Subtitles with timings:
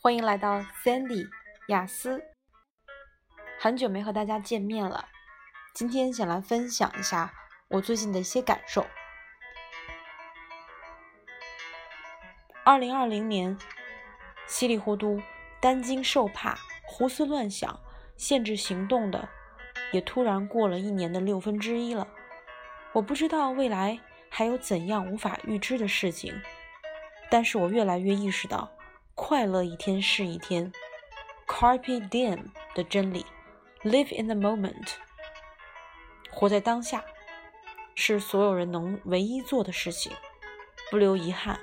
[0.00, 1.28] 欢迎来到 Sandy
[1.68, 2.22] 雅思。
[3.58, 5.08] 很久没和大家见面了，
[5.74, 7.32] 今天想来分享一下
[7.68, 8.86] 我最近的一些感受。
[12.64, 13.56] 二零二零年，
[14.46, 15.20] 稀里糊涂、
[15.60, 17.80] 担惊受怕、胡思乱想、
[18.16, 19.28] 限制行动的，
[19.92, 22.06] 也突然过了一年的六分之一了。
[22.92, 26.40] 我不知道未来还有怎样无法预知的事情，
[27.30, 28.70] 但是我越来越意识到。
[29.21, 30.71] 快乐一天是一天，
[31.47, 33.25] Carpe Diem 的真理，
[33.83, 34.93] Live in the moment，
[36.31, 37.03] 活在当下，
[37.95, 40.11] 是所有人能唯一做的事情。
[40.89, 41.59] 不留遗憾，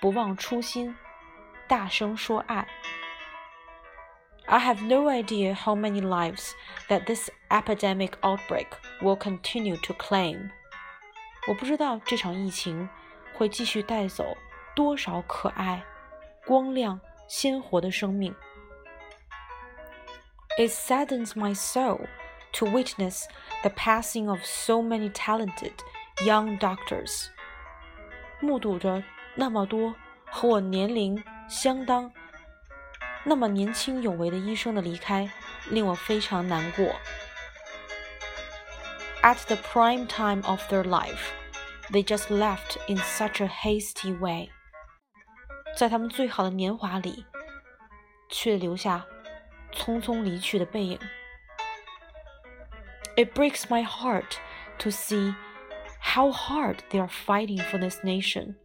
[0.00, 0.94] 不忘初心，
[1.66, 2.68] 大声说爱。
[4.46, 6.52] I have no idea how many lives
[6.88, 8.68] that this epidemic outbreak
[9.00, 10.50] will continue to claim。
[11.48, 12.88] 我不知道这场疫情
[13.34, 14.36] 会继续带走
[14.76, 15.82] 多少可爱。
[16.46, 18.34] 光亮鲜活的生命。
[20.58, 22.06] It saddens my soul
[22.54, 23.24] to witness
[23.62, 25.74] the passing of so many talented
[26.24, 27.28] young doctors。
[28.40, 29.02] 目睹着
[29.34, 29.94] 那么多
[30.26, 32.12] 和我年龄相当、
[33.24, 35.30] 那么年轻有为的医生的离开，
[35.70, 36.86] 令我非常难过。
[39.22, 41.32] At the prime time of their life,
[41.90, 44.50] they just left in such a hasty way.
[45.76, 47.24] 在他们最好的年华里，
[48.28, 49.06] 却留下
[49.72, 50.98] 匆匆离去的背影。
[53.16, 54.36] It breaks my heart
[54.78, 55.34] to see
[56.00, 58.56] how hard they are fighting for this nation,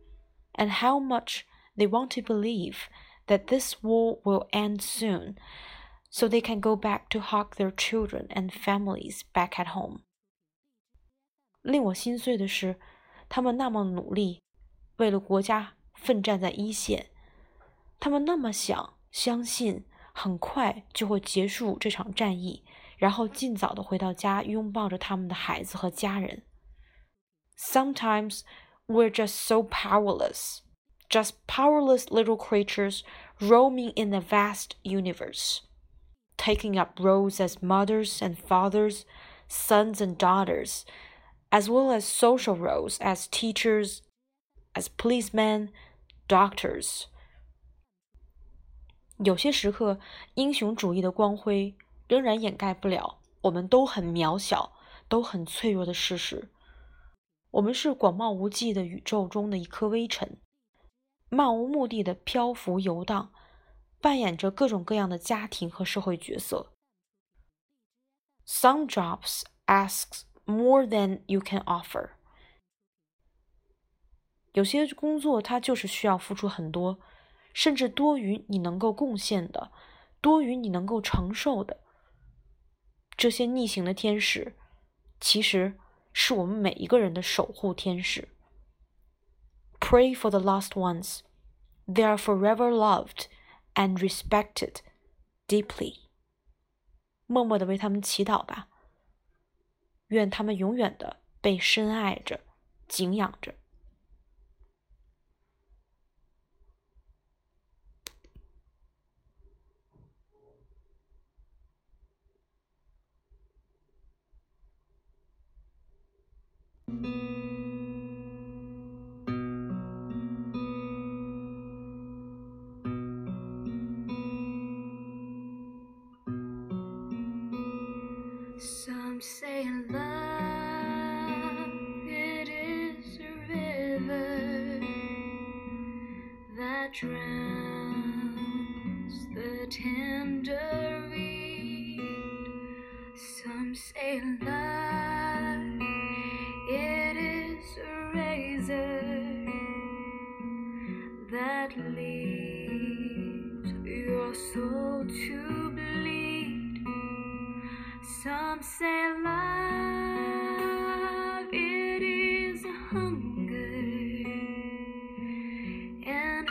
[0.53, 1.41] and how much
[1.75, 2.87] they want to believe
[3.27, 5.35] that this war will end soon,
[6.09, 10.01] so they can go back to hug their children and families back at home.
[11.63, 12.79] 令我心碎的是，
[13.27, 14.43] 他们那么努力，
[14.97, 17.07] 为了国家 奋战在一线，
[17.99, 22.63] 他们那么想相信很快就会结束这场战役，
[22.97, 26.43] 然后尽早的回到家，拥抱着他们的孩子和家人。
[27.57, 28.41] Sometimes
[28.87, 30.59] we're just so powerless,
[31.09, 33.01] just powerless little creatures
[33.39, 35.59] roaming in a vast universe,
[36.37, 39.03] taking up roles as mothers and fathers,
[39.47, 40.83] sons and daughters,
[41.49, 44.01] as well as social roles as teachers,
[44.75, 45.69] as policemen,
[46.28, 47.04] Doctors.
[49.24, 49.98] 有些时刻，
[50.34, 51.74] 英雄主义的光辉
[52.06, 54.72] 仍然掩盖不了我们都很渺小、
[55.08, 56.50] 都很脆弱的事实。
[57.50, 60.38] 我们是广袤无际的宇宙中的一颗微尘，
[61.30, 63.32] 漫无目的的漂浮游荡，
[64.00, 66.72] 扮演着各种各样的家庭和社会角色。
[68.46, 72.17] Some jobs asks more than you can offer。
[74.52, 76.98] 有些工作它就是需要付出很多，
[77.52, 79.70] 甚至多于你能够贡献的，
[80.20, 81.84] 多于你能够承受的。
[83.16, 84.56] 这些逆行的天使，
[85.20, 85.78] 其实
[86.12, 88.28] 是我们每一个人的守护天使。
[89.80, 91.20] Pray for the lost ones;
[91.86, 93.26] they are forever loved
[93.74, 94.76] and respected
[95.46, 96.08] deeply.
[97.26, 98.68] 默默的为他们祈祷吧，
[100.08, 102.40] 愿他们永远的被深爱着、
[102.88, 103.54] 敬仰着。
[128.60, 129.98] Some say love
[132.08, 134.80] it is a river
[136.56, 137.16] that drowns
[139.32, 142.00] the tender reed.
[143.14, 145.80] Some say love
[146.68, 149.46] it is a razor
[151.30, 155.57] that leaves your soul to
[158.08, 160.48] some say love
[161.52, 163.74] it is a hunger
[166.06, 166.48] and